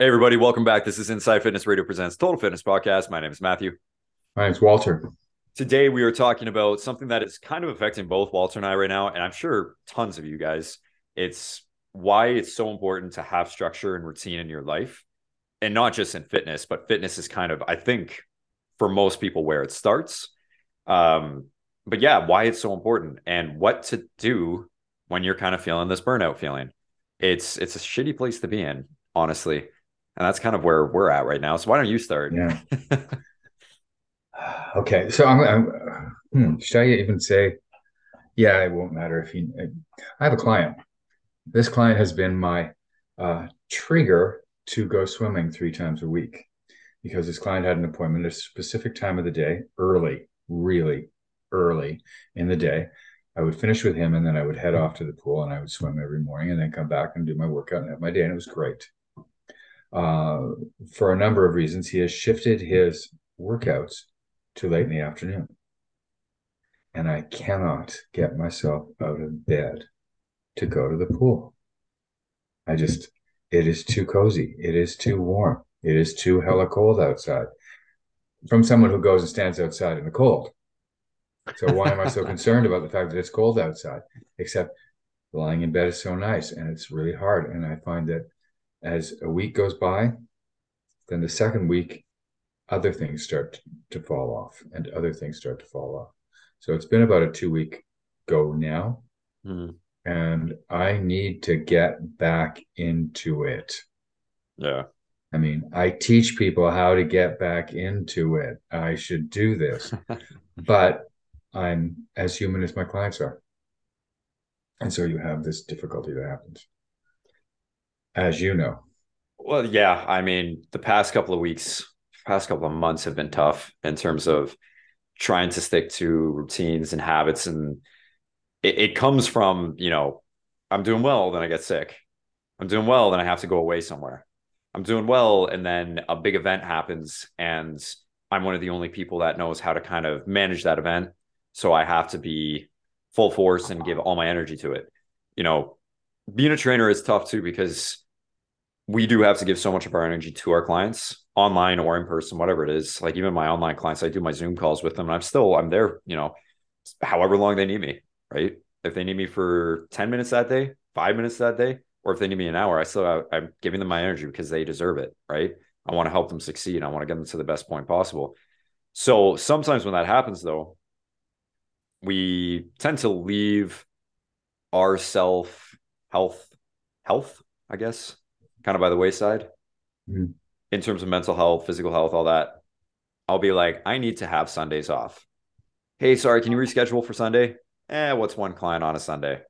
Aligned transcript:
Hey, 0.00 0.08
everybody, 0.08 0.36
welcome 0.36 0.64
back. 0.64 0.84
This 0.84 0.98
is 0.98 1.08
Inside 1.08 1.44
Fitness 1.44 1.68
Radio 1.68 1.84
Presents 1.84 2.16
Total 2.16 2.36
Fitness 2.36 2.64
Podcast. 2.64 3.10
My 3.10 3.20
name 3.20 3.30
is 3.30 3.40
Matthew. 3.40 3.76
My 4.34 4.46
name's 4.46 4.60
Walter. 4.60 5.08
Today, 5.54 5.88
we 5.88 6.02
are 6.02 6.10
talking 6.10 6.48
about 6.48 6.80
something 6.80 7.06
that 7.08 7.22
is 7.22 7.38
kind 7.38 7.62
of 7.62 7.70
affecting 7.70 8.08
both 8.08 8.32
Walter 8.32 8.58
and 8.58 8.66
I 8.66 8.74
right 8.74 8.88
now, 8.88 9.10
and 9.10 9.22
I'm 9.22 9.30
sure 9.30 9.76
tons 9.86 10.18
of 10.18 10.24
you 10.24 10.36
guys. 10.36 10.78
It's 11.14 11.62
why 11.92 12.30
it's 12.30 12.56
so 12.56 12.72
important 12.72 13.12
to 13.12 13.22
have 13.22 13.48
structure 13.48 13.94
and 13.94 14.04
routine 14.04 14.40
in 14.40 14.48
your 14.48 14.62
life, 14.62 15.04
and 15.62 15.72
not 15.72 15.92
just 15.92 16.16
in 16.16 16.24
fitness, 16.24 16.66
but 16.66 16.88
fitness 16.88 17.16
is 17.16 17.28
kind 17.28 17.52
of, 17.52 17.62
I 17.68 17.76
think, 17.76 18.20
for 18.80 18.88
most 18.88 19.20
people, 19.20 19.44
where 19.44 19.62
it 19.62 19.70
starts. 19.70 20.28
Um, 20.88 21.50
but 21.86 22.00
yeah, 22.00 22.26
why 22.26 22.44
it's 22.44 22.60
so 22.60 22.74
important 22.74 23.20
and 23.26 23.60
what 23.60 23.84
to 23.84 24.08
do 24.18 24.68
when 25.06 25.22
you're 25.22 25.36
kind 25.36 25.54
of 25.54 25.62
feeling 25.62 25.86
this 25.86 26.00
burnout 26.00 26.38
feeling. 26.38 26.70
It's 27.20 27.58
it's 27.58 27.76
a 27.76 27.78
shitty 27.78 28.16
place 28.16 28.40
to 28.40 28.48
be 28.48 28.60
in, 28.60 28.86
honestly. 29.14 29.68
And 30.16 30.26
that's 30.26 30.38
kind 30.38 30.54
of 30.54 30.62
where 30.62 30.86
we're 30.86 31.10
at 31.10 31.26
right 31.26 31.40
now. 31.40 31.56
So 31.56 31.70
why 31.70 31.76
don't 31.76 31.88
you 31.88 31.98
start? 31.98 32.32
Yeah. 32.34 32.60
okay. 34.76 35.10
So 35.10 35.26
I'm, 35.26 35.40
I'm 35.40 36.16
hmm, 36.32 36.58
should 36.58 36.82
I 36.82 36.86
even 36.86 37.18
say, 37.20 37.56
yeah, 38.36 38.62
it 38.64 38.72
won't 38.72 38.92
matter 38.92 39.22
if 39.22 39.34
you, 39.34 39.52
I 40.20 40.24
have 40.24 40.32
a 40.32 40.36
client. 40.36 40.76
This 41.46 41.68
client 41.68 41.98
has 41.98 42.12
been 42.12 42.38
my 42.38 42.70
uh, 43.18 43.48
trigger 43.70 44.42
to 44.66 44.86
go 44.86 45.04
swimming 45.04 45.50
three 45.50 45.72
times 45.72 46.02
a 46.02 46.08
week 46.08 46.44
because 47.02 47.26
this 47.26 47.38
client 47.38 47.66
had 47.66 47.76
an 47.76 47.84
appointment 47.84 48.24
at 48.24 48.32
a 48.32 48.34
specific 48.34 48.94
time 48.94 49.18
of 49.18 49.24
the 49.24 49.30
day, 49.30 49.60
early, 49.78 50.28
really 50.48 51.10
early 51.52 52.00
in 52.34 52.48
the 52.48 52.56
day. 52.56 52.86
I 53.36 53.42
would 53.42 53.54
finish 53.54 53.84
with 53.84 53.96
him 53.96 54.14
and 54.14 54.26
then 54.26 54.36
I 54.36 54.44
would 54.44 54.56
head 54.56 54.74
off 54.74 54.94
to 54.94 55.04
the 55.04 55.12
pool 55.12 55.42
and 55.42 55.52
I 55.52 55.60
would 55.60 55.70
swim 55.70 56.00
every 56.02 56.20
morning 56.20 56.50
and 56.50 56.60
then 56.60 56.70
come 56.70 56.88
back 56.88 57.12
and 57.14 57.26
do 57.26 57.34
my 57.34 57.46
workout 57.46 57.82
and 57.82 57.90
have 57.90 58.00
my 58.00 58.10
day. 58.10 58.22
And 58.22 58.32
it 58.32 58.36
was 58.36 58.46
great. 58.46 58.88
Uh, 59.94 60.48
for 60.92 61.12
a 61.12 61.16
number 61.16 61.48
of 61.48 61.54
reasons, 61.54 61.88
he 61.88 62.00
has 62.00 62.10
shifted 62.10 62.60
his 62.60 63.10
workouts 63.40 64.02
to 64.56 64.68
late 64.68 64.84
in 64.84 64.90
the 64.90 65.00
afternoon. 65.00 65.48
And 66.94 67.08
I 67.08 67.22
cannot 67.22 67.96
get 68.12 68.36
myself 68.36 68.88
out 69.00 69.20
of 69.20 69.46
bed 69.46 69.84
to 70.56 70.66
go 70.66 70.88
to 70.88 70.96
the 70.96 71.06
pool. 71.06 71.54
I 72.66 72.76
just, 72.76 73.08
it 73.50 73.66
is 73.66 73.84
too 73.84 74.04
cozy. 74.04 74.54
It 74.58 74.74
is 74.74 74.96
too 74.96 75.20
warm. 75.20 75.62
It 75.82 75.96
is 75.96 76.14
too 76.14 76.40
hella 76.40 76.66
cold 76.66 77.00
outside. 77.00 77.46
From 78.48 78.64
someone 78.64 78.90
who 78.90 79.00
goes 79.00 79.22
and 79.22 79.28
stands 79.28 79.60
outside 79.60 79.98
in 79.98 80.04
the 80.04 80.10
cold. 80.10 80.50
So 81.56 81.72
why 81.72 81.90
am 81.90 82.00
I 82.00 82.08
so 82.08 82.24
concerned 82.32 82.66
about 82.66 82.82
the 82.82 82.88
fact 82.88 83.10
that 83.10 83.18
it's 83.18 83.30
cold 83.30 83.58
outside? 83.58 84.00
Except 84.38 84.76
lying 85.32 85.62
in 85.62 85.72
bed 85.72 85.88
is 85.88 86.02
so 86.02 86.16
nice 86.16 86.52
and 86.52 86.70
it's 86.70 86.90
really 86.90 87.14
hard. 87.14 87.50
And 87.50 87.64
I 87.64 87.76
find 87.84 88.08
that 88.08 88.28
as 88.84 89.14
a 89.22 89.28
week 89.28 89.54
goes 89.54 89.74
by, 89.74 90.12
then 91.08 91.20
the 91.20 91.28
second 91.28 91.68
week, 91.68 92.04
other 92.68 92.92
things 92.92 93.24
start 93.24 93.60
to 93.90 94.00
fall 94.00 94.36
off 94.36 94.62
and 94.72 94.88
other 94.88 95.12
things 95.12 95.38
start 95.38 95.58
to 95.60 95.66
fall 95.66 95.98
off. 95.98 96.14
So 96.60 96.74
it's 96.74 96.86
been 96.86 97.02
about 97.02 97.22
a 97.22 97.30
two 97.30 97.50
week 97.50 97.84
go 98.26 98.52
now. 98.52 99.02
Mm. 99.44 99.74
And 100.06 100.54
I 100.68 100.98
need 100.98 101.42
to 101.44 101.56
get 101.56 102.18
back 102.18 102.62
into 102.76 103.44
it. 103.44 103.74
Yeah. 104.56 104.84
I 105.32 105.38
mean, 105.38 105.70
I 105.72 105.90
teach 105.90 106.36
people 106.36 106.70
how 106.70 106.94
to 106.94 107.04
get 107.04 107.38
back 107.38 107.72
into 107.72 108.36
it. 108.36 108.58
I 108.70 108.94
should 108.94 109.30
do 109.30 109.56
this. 109.56 109.92
but 110.56 111.04
I'm 111.54 112.06
as 112.16 112.36
human 112.36 112.62
as 112.62 112.76
my 112.76 112.84
clients 112.84 113.20
are. 113.20 113.40
And 114.80 114.92
so 114.92 115.04
you 115.04 115.18
have 115.18 115.42
this 115.42 115.62
difficulty 115.62 116.12
that 116.12 116.28
happens 116.28 116.66
as 118.14 118.40
you 118.40 118.54
know. 118.54 118.80
Well, 119.38 119.66
yeah. 119.66 120.04
I 120.06 120.22
mean, 120.22 120.62
the 120.70 120.78
past 120.78 121.12
couple 121.12 121.34
of 121.34 121.40
weeks, 121.40 121.84
past 122.26 122.48
couple 122.48 122.66
of 122.66 122.72
months 122.72 123.04
have 123.04 123.14
been 123.14 123.30
tough 123.30 123.72
in 123.82 123.96
terms 123.96 124.26
of 124.26 124.56
trying 125.18 125.50
to 125.50 125.60
stick 125.60 125.90
to 125.90 126.08
routines 126.08 126.92
and 126.92 127.02
habits. 127.02 127.46
And 127.46 127.78
it, 128.62 128.78
it 128.78 128.94
comes 128.94 129.26
from, 129.26 129.74
you 129.78 129.90
know, 129.90 130.22
I'm 130.70 130.82
doing 130.82 131.02
well, 131.02 131.30
then 131.30 131.42
I 131.42 131.48
get 131.48 131.62
sick. 131.62 131.96
I'm 132.58 132.68
doing 132.68 132.86
well, 132.86 133.10
then 133.10 133.20
I 133.20 133.24
have 133.24 133.40
to 133.40 133.46
go 133.46 133.58
away 133.58 133.80
somewhere. 133.80 134.26
I'm 134.74 134.82
doing 134.82 135.06
well, 135.06 135.46
and 135.46 135.64
then 135.64 136.00
a 136.08 136.16
big 136.16 136.34
event 136.34 136.64
happens, 136.64 137.28
and 137.38 137.78
I'm 138.30 138.42
one 138.42 138.56
of 138.56 138.60
the 138.60 138.70
only 138.70 138.88
people 138.88 139.20
that 139.20 139.38
knows 139.38 139.60
how 139.60 139.72
to 139.72 139.80
kind 139.80 140.04
of 140.04 140.26
manage 140.26 140.64
that 140.64 140.80
event. 140.80 141.10
So 141.52 141.72
I 141.72 141.84
have 141.84 142.08
to 142.08 142.18
be 142.18 142.68
full 143.14 143.30
force 143.30 143.70
and 143.70 143.84
give 143.84 144.00
all 144.00 144.16
my 144.16 144.26
energy 144.28 144.56
to 144.58 144.72
it. 144.72 144.92
You 145.36 145.44
know, 145.44 145.76
being 146.32 146.50
a 146.50 146.56
trainer 146.56 146.90
is 146.90 147.02
tough 147.02 147.30
too 147.30 147.42
because 147.42 148.03
we 148.86 149.06
do 149.06 149.22
have 149.22 149.38
to 149.38 149.44
give 149.44 149.58
so 149.58 149.72
much 149.72 149.86
of 149.86 149.94
our 149.94 150.04
energy 150.04 150.30
to 150.30 150.50
our 150.50 150.64
clients 150.64 151.24
online 151.34 151.78
or 151.78 151.96
in 151.96 152.06
person 152.06 152.38
whatever 152.38 152.64
it 152.64 152.70
is. 152.70 153.00
Like 153.00 153.16
even 153.16 153.32
my 153.32 153.48
online 153.48 153.76
clients 153.76 154.02
i 154.02 154.08
do 154.08 154.20
my 154.20 154.32
zoom 154.32 154.56
calls 154.56 154.82
with 154.82 154.94
them 154.94 155.06
and 155.06 155.14
i'm 155.14 155.22
still 155.22 155.54
i'm 155.56 155.70
there 155.70 156.00
you 156.06 156.16
know 156.16 156.34
however 157.02 157.36
long 157.36 157.56
they 157.56 157.64
need 157.66 157.80
me 157.80 158.00
right? 158.30 158.54
If 158.82 158.94
they 158.94 159.04
need 159.04 159.16
me 159.16 159.26
for 159.26 159.86
10 159.92 160.10
minutes 160.10 160.30
that 160.30 160.48
day 160.48 160.72
five 160.94 161.16
minutes 161.16 161.38
that 161.38 161.56
day 161.56 161.78
or 162.02 162.12
if 162.12 162.18
they 162.18 162.28
need 162.28 162.38
me 162.38 162.48
an 162.48 162.56
hour 162.56 162.78
i 162.78 162.84
still 162.84 163.24
i'm 163.32 163.52
giving 163.62 163.80
them 163.80 163.88
my 163.88 164.00
energy 164.00 164.26
because 164.26 164.50
they 164.50 164.64
deserve 164.64 164.98
it 164.98 165.16
right? 165.28 165.52
I 165.86 165.94
want 165.94 166.06
to 166.06 166.10
help 166.10 166.28
them 166.28 166.40
succeed 166.40 166.82
i 166.82 166.88
want 166.88 167.02
to 167.02 167.06
get 167.06 167.14
them 167.14 167.26
to 167.26 167.36
the 167.36 167.44
best 167.44 167.68
point 167.68 167.88
possible. 167.88 168.36
So 168.92 169.36
sometimes 169.36 169.84
when 169.84 169.94
that 169.94 170.06
happens 170.06 170.42
though 170.42 170.76
we 172.02 172.66
tend 172.78 172.98
to 172.98 173.08
leave 173.08 173.84
our 174.72 174.98
self 174.98 175.74
health 176.10 176.46
health 177.04 177.42
i 177.70 177.76
guess 177.76 178.16
kind 178.64 178.76
of 178.76 178.80
by 178.80 178.88
the 178.88 178.96
wayside 178.96 179.48
mm-hmm. 180.08 180.26
in 180.72 180.80
terms 180.80 181.02
of 181.02 181.08
mental 181.08 181.36
health, 181.36 181.66
physical 181.66 181.92
health, 181.92 182.14
all 182.14 182.24
that. 182.24 182.62
I'll 183.28 183.38
be 183.38 183.52
like, 183.52 183.82
I 183.86 183.98
need 183.98 184.18
to 184.18 184.26
have 184.26 184.50
Sundays 184.50 184.90
off. 184.90 185.26
Hey, 185.98 186.16
sorry, 186.16 186.42
can 186.42 186.52
you 186.52 186.58
reschedule 186.58 187.04
for 187.04 187.12
Sunday? 187.12 187.56
Eh, 187.88 188.12
what's 188.12 188.36
one 188.36 188.52
client 188.52 188.84
on 188.84 188.96
a 188.96 189.00
Sunday? 189.00 189.40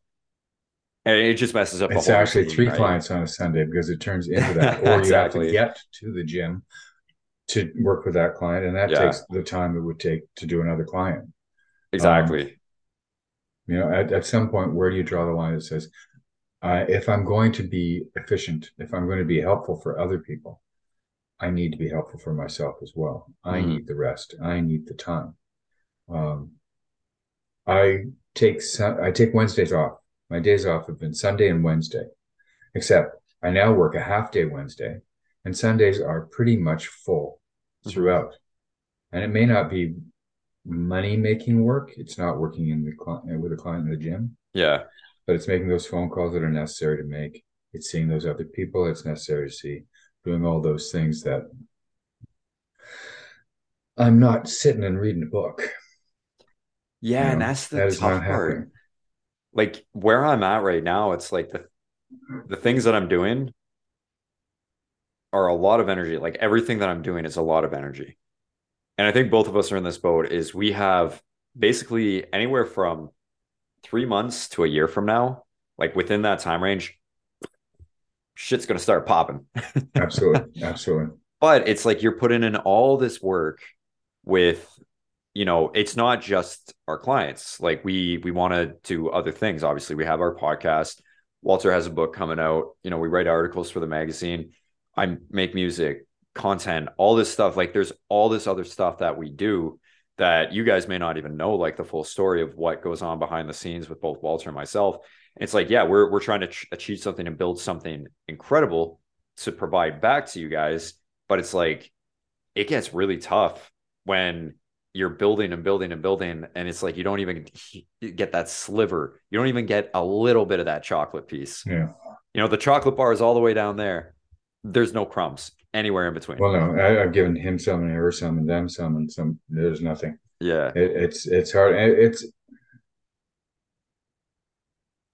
And 1.05 1.17
it 1.17 1.35
just 1.35 1.55
messes 1.55 1.83
up. 1.83 1.93
It's 1.93 2.09
actually 2.09 2.47
three 2.47 2.69
right? 2.69 2.77
clients 2.77 3.11
on 3.11 3.23
a 3.23 3.27
Sunday 3.27 3.65
because 3.65 3.91
it 3.91 4.01
turns 4.01 4.29
into 4.29 4.55
that, 4.55 4.81
or 4.87 4.99
exactly. 4.99 5.53
you 5.53 5.59
have 5.59 5.75
to 5.75 5.81
get 5.81 6.01
to 6.01 6.13
the 6.13 6.25
gym 6.25 6.63
to 7.49 7.71
work 7.81 8.05
with 8.05 8.15
that 8.15 8.35
client, 8.35 8.65
and 8.65 8.77
that 8.77 8.91
yeah. 8.91 9.05
takes 9.05 9.25
the 9.29 9.43
time 9.43 9.77
it 9.77 9.81
would 9.81 10.01
take 10.01 10.23
to 10.37 10.47
do 10.47 10.63
another 10.63 10.85
client. 10.85 11.29
Exactly. 11.93 12.43
Um, 12.43 12.51
you 13.67 13.79
know, 13.79 13.91
at, 13.91 14.13
at 14.13 14.27
some 14.27 14.49
point, 14.49 14.75
where 14.75 14.91
do 14.91 14.97
you 14.97 15.03
draw 15.03 15.27
the 15.27 15.33
line 15.33 15.55
that 15.55 15.63
says, 15.63 15.91
uh, 16.65 16.87
if 16.89 17.11
I'm 17.11 17.27
going 17.27 17.53
to 17.53 17.63
be 17.63 18.05
efficient, 18.17 18.71
if 18.79 18.95
I'm 18.95 19.07
going 19.07 19.19
to 19.19 19.25
be 19.27 19.41
helpful 19.41 19.79
for 19.79 20.01
other 20.01 20.19
people, 20.19 20.63
I 21.39 21.51
need 21.51 21.73
to 21.73 21.79
be 21.79 21.91
helpful 21.91 22.19
for 22.19 22.33
myself 22.33 22.77
as 22.83 22.93
well. 22.95 23.31
I 23.45 23.59
mm 23.59 23.67
need 23.67 23.87
the 23.87 23.95
rest. 23.95 24.35
I 24.43 24.61
need 24.61 24.87
the 24.87 24.95
time. 24.95 25.35
Um, 26.09 26.53
I 27.67 28.05
take 28.35 28.63
I 28.81 29.11
take 29.11 29.35
Wednesdays 29.35 29.75
off. 29.75 29.99
My 30.31 30.41
days 30.41 30.65
off 30.65 30.87
have 30.87 30.99
been 30.99 31.13
Sunday 31.13 31.51
and 31.51 31.63
Wednesday, 31.63 32.07
except 32.75 33.17
I 33.43 33.51
now 33.51 33.75
work 33.75 33.95
a 33.95 34.01
half 34.01 34.33
day 34.33 34.47
Wednesday, 34.47 35.01
and 35.45 35.55
Sundays 35.55 36.01
are 36.01 36.23
pretty 36.33 36.57
much 36.57 36.87
full 36.87 37.41
mm-hmm. 37.85 37.91
throughout. 37.91 38.33
Mm-hmm. 38.33 39.17
And 39.17 39.25
it 39.25 39.29
may 39.29 39.45
not 39.45 39.69
be 39.69 39.97
money 40.65 41.19
making 41.19 41.63
work. 41.63 41.93
It's 41.99 42.17
not 42.17 42.39
working 42.39 42.71
in 42.71 42.85
the 42.87 43.39
with 43.39 43.53
a 43.53 43.57
client 43.57 43.85
in 43.85 43.91
the 43.91 44.03
gym. 44.03 44.39
Yeah 44.55 44.85
but 45.27 45.37
it's 45.37 45.49
making 45.49 45.69
those 45.69 45.87
phone 45.87 46.11
calls 46.11 46.33
that 46.33 46.43
are 46.43 46.51
necessary 46.51 46.99
to 46.99 47.05
make. 47.05 47.45
It's 47.73 47.91
seeing 47.91 48.09
those 48.09 48.27
other 48.27 48.45
people 48.45 48.87
it's 48.87 49.05
necessary 49.05 49.49
to 49.49 49.55
see, 49.55 49.83
doing 50.25 50.45
all 50.45 50.61
those 50.61 50.91
things 50.93 51.23
that 51.23 51.43
I'm 53.97 54.19
not 54.19 54.49
sitting 54.49 54.85
and 54.85 54.99
reading 54.99 55.23
a 55.23 55.27
book. 55.27 55.69
Yeah, 57.01 57.19
you 57.19 57.25
know, 57.25 57.33
and 57.33 57.43
that's 57.43 57.69
the 57.69 57.77
that 57.77 57.97
tough 57.97 58.25
part. 58.25 58.71
Like 59.53 59.85
where 59.93 60.25
I'm 60.25 60.43
at 60.43 60.63
right 60.63 60.83
now, 60.83 61.13
it's 61.13 61.33
like 61.33 61.51
the 61.51 61.67
the 62.49 62.57
things 62.57 62.85
that 62.85 62.95
I'm 62.95 63.09
doing 63.09 63.53
are 65.33 65.49
a 65.49 65.55
lot 65.55 65.81
of 65.81 65.89
energy. 65.89 66.17
Like 66.17 66.37
everything 66.37 66.79
that 66.79 66.89
I'm 66.89 67.03
doing 67.03 67.25
is 67.25 67.37
a 67.37 67.43
lot 67.43 67.65
of 67.65 67.73
energy. 67.73 68.17
And 68.99 69.07
I 69.07 69.13
think 69.13 69.31
both 69.31 69.49
of 69.49 69.57
us 69.57 69.73
are 69.73 69.77
in 69.77 69.85
this 69.85 69.99
boat 69.99 70.31
is 70.31 70.55
we 70.55 70.73
have 70.73 71.21
basically 71.59 72.33
anywhere 72.33 72.65
from 72.65 73.11
three 73.85 74.07
months 74.07 74.49
to 74.51 74.65
a 74.65 74.69
year 74.69 74.89
from 74.89 75.07
now, 75.07 75.45
like 75.79 75.95
within 75.95 76.23
that 76.23 76.41
time 76.41 76.63
range, 76.63 76.99
shit's 78.35 78.67
going 78.67 78.79
to 78.79 78.83
start 78.83 79.07
popping. 79.07 79.47
absolutely. 79.95 80.63
Absolutely. 80.63 81.17
But 81.41 81.69
it's 81.69 81.85
like 81.85 82.03
you're 82.03 82.19
putting 82.19 82.43
in 82.43 82.57
all 82.57 82.97
this 82.97 83.21
work 83.21 83.61
with, 84.25 84.67
you 85.35 85.45
know, 85.45 85.71
it's 85.75 85.97
not 85.97 86.23
just 86.23 86.75
our 86.89 86.99
clients. 86.99 87.61
Like 87.61 87.85
we 87.85 88.19
we 88.19 88.31
want 88.31 88.55
to 88.55 88.75
do 88.85 89.11
other 89.11 89.33
things. 89.33 89.63
Obviously, 89.63 89.97
we 89.97 90.07
have 90.07 90.21
our 90.21 90.35
podcast. 90.35 91.01
Walter 91.43 91.71
has 91.71 91.87
a 91.87 91.91
book 91.91 92.15
coming 92.15 92.41
out. 92.41 92.77
You 92.83 92.91
know, 92.91 92.99
we 92.99 93.09
write 93.09 93.27
articles 93.27 93.71
for 93.71 93.81
the 93.81 93.87
magazine. 93.87 94.53
I 94.97 95.17
make 95.31 95.55
music, 95.55 96.07
content, 96.35 96.89
all 96.97 97.17
this 97.17 97.33
stuff. 97.33 97.57
Like 97.57 97.73
there's 97.73 97.93
all 98.09 98.29
this 98.29 98.47
other 98.47 98.65
stuff 98.65 98.99
that 98.99 99.19
we 99.19 99.29
do 99.29 99.79
that 100.19 100.53
you 100.53 100.65
guys 100.65 100.87
may 100.87 100.99
not 100.99 101.19
even 101.19 101.37
know 101.37 101.55
like 101.55 101.77
the 101.77 101.85
full 101.85 102.05
story 102.05 102.43
of 102.43 102.55
what 102.55 102.83
goes 102.83 103.03
on 103.03 103.19
behind 103.19 103.49
the 103.49 103.55
scenes 103.55 103.89
with 103.89 104.01
both 104.01 104.23
Walter 104.23 104.49
and 104.49 104.57
myself. 104.57 104.97
And 105.37 105.43
it's 105.43 105.55
like, 105.55 105.71
yeah, 105.71 105.85
we're 105.85 106.11
we're 106.11 106.21
trying 106.21 106.41
to 106.41 106.49
ch- 106.49 106.67
achieve 106.71 107.01
something 107.01 107.27
and 107.27 107.37
build 107.37 107.61
something 107.61 108.07
incredible, 108.29 109.01
to 109.39 109.53
provide 109.53 110.01
back 110.01 110.27
to 110.27 110.41
you 110.41 110.49
guys. 110.49 110.95
But 111.29 111.41
it's 111.41 111.55
like 111.55 111.91
it 112.55 112.69
gets 112.69 112.95
really 112.95 113.19
tough 113.19 113.71
when 114.05 114.55
you're 114.93 115.11
building 115.11 115.53
and 115.53 115.65
building 115.65 115.91
and 115.91 116.01
building 116.01 116.47
and 116.55 116.69
it's 116.69 116.81
like 116.81 116.97
you 116.97 117.03
don't 117.03 117.19
even 117.19 117.47
get 118.15 118.31
that 118.33 118.49
sliver. 118.49 119.21
You 119.31 119.39
don't 119.39 119.49
even 119.49 119.67
get 119.67 119.91
a 119.93 120.05
little 120.05 120.47
bit 120.47 120.61
of 120.61 120.67
that 120.67 120.85
chocolate 120.85 121.27
piece. 121.27 121.65
Yeah. 121.67 121.89
You 122.33 122.41
know 122.41 122.49
the 122.49 122.57
chocolate 122.57 122.97
bar 122.97 123.13
is 123.13 123.21
all 123.21 123.35
the 123.35 123.41
way 123.41 123.55
down 123.55 123.77
there. 123.77 124.15
There's 124.63 124.93
no 124.93 125.05
crumbs 125.05 125.51
anywhere 125.75 126.09
in 126.09 126.15
between. 126.15 126.39
Well 126.39 126.53
no 126.53 126.81
I, 126.81 127.03
have 127.03 127.13
given 127.13 127.37
him 127.37 127.59
some 127.59 127.83
and 127.83 127.93
her 127.93 128.11
some 128.11 128.39
and 128.39 128.49
them 128.49 128.69
some 128.69 128.97
and 128.97 129.13
some 129.13 129.39
there's 129.49 129.83
nothing. 129.83 130.19
Yeah. 130.41 130.69
It, 130.75 130.93
it's 130.93 131.27
it's 131.27 131.53
hard 131.53 131.75
it's 131.77 132.25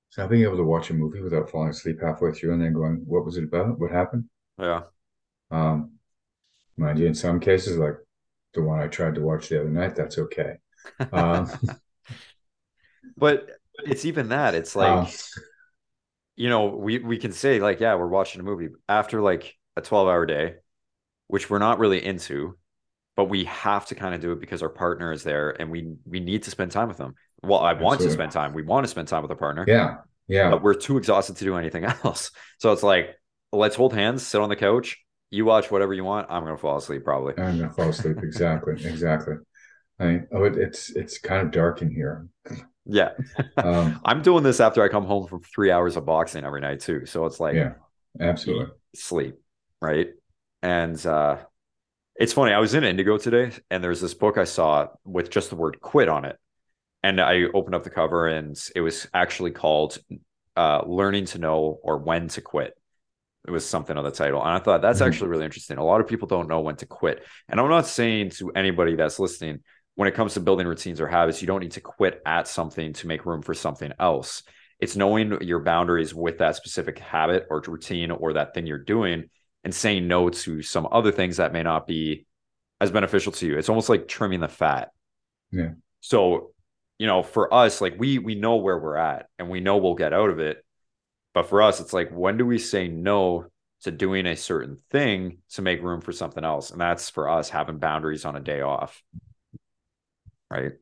it's 0.08 0.18
not 0.18 0.30
being 0.30 0.44
able 0.44 0.58
to 0.58 0.64
watch 0.64 0.90
a 0.90 0.94
movie 0.94 1.20
without 1.20 1.50
falling 1.50 1.70
asleep 1.70 1.98
halfway 2.00 2.32
through 2.32 2.52
and 2.52 2.62
then 2.62 2.72
going 2.72 3.02
what 3.06 3.24
was 3.24 3.36
it 3.36 3.44
about? 3.44 3.78
What 3.80 3.90
happened? 3.90 4.26
Yeah. 4.58 4.82
Um 5.50 5.92
mind 6.76 7.00
you 7.00 7.06
in 7.06 7.14
some 7.14 7.40
cases 7.40 7.76
like 7.76 7.96
the 8.54 8.62
one 8.62 8.80
I 8.80 8.88
tried 8.88 9.14
to 9.14 9.20
watch 9.20 9.48
the 9.48 9.60
other 9.60 9.70
night, 9.70 9.94
that's 9.94 10.18
okay. 10.18 10.56
Um, 11.12 11.50
but 13.16 13.48
it's 13.84 14.04
even 14.04 14.28
that. 14.30 14.54
It's 14.54 14.74
like, 14.74 14.88
um, 14.90 15.08
you 16.36 16.48
know, 16.48 16.66
we 16.66 16.98
we 16.98 17.18
can 17.18 17.32
say 17.32 17.60
like, 17.60 17.80
yeah, 17.80 17.94
we're 17.94 18.08
watching 18.08 18.40
a 18.40 18.44
movie. 18.44 18.68
After 18.88 19.20
like 19.20 19.54
a 19.76 19.80
twelve 19.80 20.08
hour 20.08 20.26
day, 20.26 20.54
which 21.28 21.50
we're 21.50 21.58
not 21.58 21.78
really 21.78 22.04
into, 22.04 22.56
but 23.16 23.24
we 23.24 23.44
have 23.44 23.86
to 23.86 23.94
kind 23.94 24.14
of 24.14 24.20
do 24.20 24.32
it 24.32 24.40
because 24.40 24.62
our 24.62 24.68
partner 24.68 25.12
is 25.12 25.22
there 25.22 25.50
and 25.50 25.70
we 25.70 25.94
we 26.04 26.20
need 26.20 26.44
to 26.44 26.50
spend 26.50 26.72
time 26.72 26.88
with 26.88 26.98
them. 26.98 27.14
Well, 27.42 27.60
I 27.60 27.72
want 27.72 28.00
to 28.00 28.10
spend 28.10 28.32
time. 28.32 28.52
We 28.52 28.62
want 28.62 28.84
to 28.84 28.88
spend 28.88 29.08
time 29.08 29.22
with 29.22 29.30
our 29.30 29.36
partner. 29.36 29.64
Yeah, 29.66 29.98
yeah. 30.28 30.50
But 30.50 30.62
we're 30.62 30.74
too 30.74 30.98
exhausted 30.98 31.36
to 31.36 31.44
do 31.44 31.56
anything 31.56 31.84
else. 32.04 32.30
So 32.58 32.72
it's 32.72 32.82
like, 32.82 33.16
let's 33.52 33.76
hold 33.76 33.94
hands, 33.94 34.26
sit 34.26 34.40
on 34.40 34.48
the 34.48 34.56
couch, 34.56 34.98
you 35.30 35.44
watch 35.44 35.70
whatever 35.70 35.94
you 35.94 36.04
want. 36.04 36.26
I'm 36.28 36.44
gonna 36.44 36.56
fall 36.56 36.76
asleep 36.76 37.04
probably. 37.04 37.34
I'm 37.38 37.58
gonna 37.58 37.70
fall 37.70 37.88
asleep. 37.88 38.16
Exactly. 38.22 38.74
exactly. 38.74 39.34
I 39.98 40.06
mean, 40.06 40.26
oh, 40.32 40.44
it, 40.44 40.56
it's 40.56 40.90
it's 40.90 41.18
kind 41.18 41.42
of 41.46 41.52
dark 41.52 41.82
in 41.82 41.90
here. 41.90 42.26
Yeah. 42.84 43.10
Um, 43.56 44.00
I'm 44.04 44.22
doing 44.22 44.42
this 44.42 44.58
after 44.58 44.82
I 44.82 44.88
come 44.88 45.04
home 45.04 45.26
from 45.26 45.42
three 45.42 45.70
hours 45.70 45.96
of 45.96 46.06
boxing 46.06 46.44
every 46.44 46.60
night 46.60 46.80
too. 46.80 47.04
So 47.04 47.26
it's 47.26 47.38
like 47.38 47.54
yeah, 47.54 47.74
absolutely 48.18 48.68
sleep, 48.94 49.36
right? 49.80 50.08
And 50.62 51.04
uh 51.06 51.38
it's 52.16 52.34
funny. 52.34 52.52
I 52.52 52.58
was 52.58 52.74
in 52.74 52.84
Indigo 52.84 53.16
today, 53.16 53.50
and 53.70 53.82
there's 53.82 54.02
this 54.02 54.12
book 54.12 54.36
I 54.36 54.44
saw 54.44 54.88
with 55.04 55.30
just 55.30 55.48
the 55.48 55.56
word 55.56 55.80
"quit" 55.80 56.08
on 56.08 56.26
it, 56.26 56.36
and 57.02 57.18
I 57.18 57.44
opened 57.54 57.74
up 57.74 57.82
the 57.82 57.90
cover, 57.90 58.26
and 58.26 58.62
it 58.76 58.82
was 58.82 59.08
actually 59.14 59.52
called 59.52 59.96
uh, 60.54 60.82
"Learning 60.86 61.24
to 61.26 61.38
Know 61.38 61.78
or 61.82 61.96
When 61.96 62.28
to 62.28 62.42
Quit." 62.42 62.74
It 63.46 63.50
was 63.50 63.66
something 63.66 63.96
on 63.96 64.04
the 64.04 64.10
title. 64.10 64.42
And 64.42 64.50
I 64.50 64.58
thought 64.58 64.82
that's 64.82 64.98
mm-hmm. 64.98 65.08
actually 65.08 65.28
really 65.28 65.46
interesting. 65.46 65.78
A 65.78 65.84
lot 65.84 66.02
of 66.02 66.06
people 66.06 66.28
don't 66.28 66.48
know 66.48 66.60
when 66.60 66.76
to 66.76 66.86
quit. 66.86 67.24
And 67.48 67.58
I'm 67.58 67.70
not 67.70 67.86
saying 67.86 68.30
to 68.32 68.50
anybody 68.50 68.96
that's 68.96 69.18
listening, 69.18 69.60
when 69.94 70.08
it 70.08 70.14
comes 70.14 70.34
to 70.34 70.40
building 70.40 70.66
routines 70.66 71.00
or 71.00 71.08
habits, 71.08 71.40
you 71.40 71.46
don't 71.46 71.60
need 71.60 71.72
to 71.72 71.80
quit 71.80 72.20
at 72.26 72.48
something 72.48 72.92
to 72.92 73.06
make 73.06 73.24
room 73.24 73.40
for 73.40 73.54
something 73.54 73.92
else. 73.98 74.42
It's 74.78 74.94
knowing 74.94 75.40
your 75.40 75.60
boundaries 75.60 76.14
with 76.14 76.38
that 76.38 76.56
specific 76.56 76.98
habit 76.98 77.46
or 77.48 77.62
routine 77.66 78.10
or 78.10 78.34
that 78.34 78.52
thing 78.52 78.66
you're 78.66 78.78
doing 78.78 79.30
and 79.64 79.74
saying 79.74 80.08
no 80.08 80.30
to 80.30 80.62
some 80.62 80.88
other 80.90 81.12
things 81.12 81.36
that 81.36 81.52
may 81.52 81.62
not 81.62 81.86
be 81.86 82.26
as 82.80 82.90
beneficial 82.90 83.32
to 83.32 83.46
you. 83.46 83.58
It's 83.58 83.68
almost 83.68 83.88
like 83.88 84.08
trimming 84.08 84.40
the 84.40 84.48
fat. 84.48 84.90
Yeah. 85.50 85.72
So, 86.00 86.52
you 86.98 87.06
know, 87.06 87.22
for 87.22 87.52
us, 87.52 87.80
like 87.80 87.96
we 87.98 88.18
we 88.18 88.34
know 88.34 88.56
where 88.56 88.78
we're 88.78 88.96
at 88.96 89.28
and 89.38 89.50
we 89.50 89.60
know 89.60 89.76
we'll 89.76 89.94
get 89.94 90.12
out 90.12 90.30
of 90.30 90.38
it. 90.38 90.64
But 91.32 91.48
for 91.48 91.62
us, 91.62 91.80
it's 91.80 91.92
like, 91.92 92.10
when 92.10 92.36
do 92.36 92.44
we 92.44 92.58
say 92.58 92.88
no 92.88 93.46
to 93.82 93.90
doing 93.90 94.26
a 94.26 94.36
certain 94.36 94.76
thing 94.90 95.38
to 95.50 95.62
make 95.62 95.82
room 95.82 96.00
for 96.00 96.12
something 96.12 96.44
else? 96.44 96.70
And 96.70 96.80
that's 96.80 97.08
for 97.08 97.28
us 97.28 97.48
having 97.48 97.78
boundaries 97.78 98.24
on 98.24 98.36
a 98.36 98.40
day 98.40 98.62
off. 98.62 99.02
Right. 100.50 100.72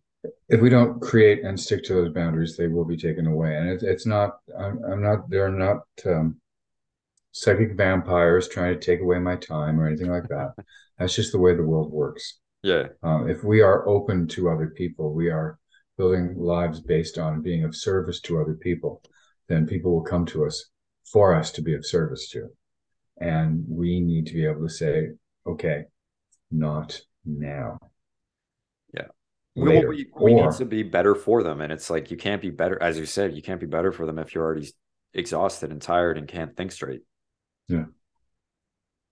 If 0.48 0.60
we 0.62 0.70
don't 0.70 1.00
create 1.00 1.44
and 1.44 1.60
stick 1.60 1.84
to 1.84 1.94
those 1.94 2.14
boundaries, 2.14 2.56
they 2.56 2.66
will 2.66 2.86
be 2.86 2.96
taken 2.96 3.26
away. 3.26 3.56
And 3.56 3.68
it, 3.68 3.82
it's 3.82 4.06
not, 4.06 4.38
I'm, 4.58 4.82
I'm, 4.84 5.02
not, 5.02 5.28
they're 5.28 5.52
not 5.52 5.82
um, 6.06 6.40
psychic 7.32 7.76
vampires 7.76 8.48
trying 8.48 8.78
to 8.78 8.80
take 8.84 9.00
away 9.00 9.18
my 9.18 9.36
time 9.36 9.80
or 9.80 9.86
anything 9.86 10.10
like 10.10 10.28
that. 10.28 10.52
that's 10.98 11.14
just 11.14 11.32
the 11.32 11.38
way 11.38 11.54
the 11.54 11.62
world 11.62 11.92
works. 11.92 12.38
Yeah. 12.62 12.88
Um, 13.02 13.28
if 13.28 13.44
we 13.44 13.60
are 13.60 13.88
open 13.88 14.26
to 14.28 14.50
other 14.50 14.72
people, 14.76 15.12
we 15.12 15.30
are 15.30 15.58
building 15.96 16.34
lives 16.36 16.80
based 16.80 17.18
on 17.18 17.42
being 17.42 17.64
of 17.64 17.74
service 17.74 18.20
to 18.20 18.40
other 18.40 18.54
people 18.54 19.02
then 19.48 19.66
people 19.66 19.92
will 19.92 20.02
come 20.02 20.26
to 20.26 20.46
us 20.46 20.66
for 21.10 21.34
us 21.34 21.50
to 21.52 21.62
be 21.62 21.74
of 21.74 21.84
service 21.84 22.28
to. 22.30 22.48
And 23.18 23.64
we 23.66 24.00
need 24.00 24.26
to 24.26 24.34
be 24.34 24.46
able 24.46 24.62
to 24.62 24.72
say, 24.72 25.08
okay, 25.46 25.84
not 26.50 27.00
now. 27.24 27.78
Yeah. 28.94 29.06
Later. 29.56 29.88
We, 29.88 30.06
we, 30.18 30.32
we 30.32 30.32
or, 30.34 30.50
need 30.50 30.58
to 30.58 30.64
be 30.66 30.82
better 30.82 31.14
for 31.14 31.42
them. 31.42 31.60
And 31.60 31.72
it's 31.72 31.90
like, 31.90 32.10
you 32.10 32.16
can't 32.16 32.42
be 32.42 32.50
better, 32.50 32.80
as 32.80 32.98
you 32.98 33.06
said, 33.06 33.34
you 33.34 33.42
can't 33.42 33.60
be 33.60 33.66
better 33.66 33.90
for 33.90 34.06
them 34.06 34.18
if 34.18 34.34
you're 34.34 34.44
already 34.44 34.70
exhausted 35.14 35.72
and 35.72 35.82
tired 35.82 36.18
and 36.18 36.28
can't 36.28 36.56
think 36.56 36.70
straight. 36.70 37.00
Yeah. 37.68 37.84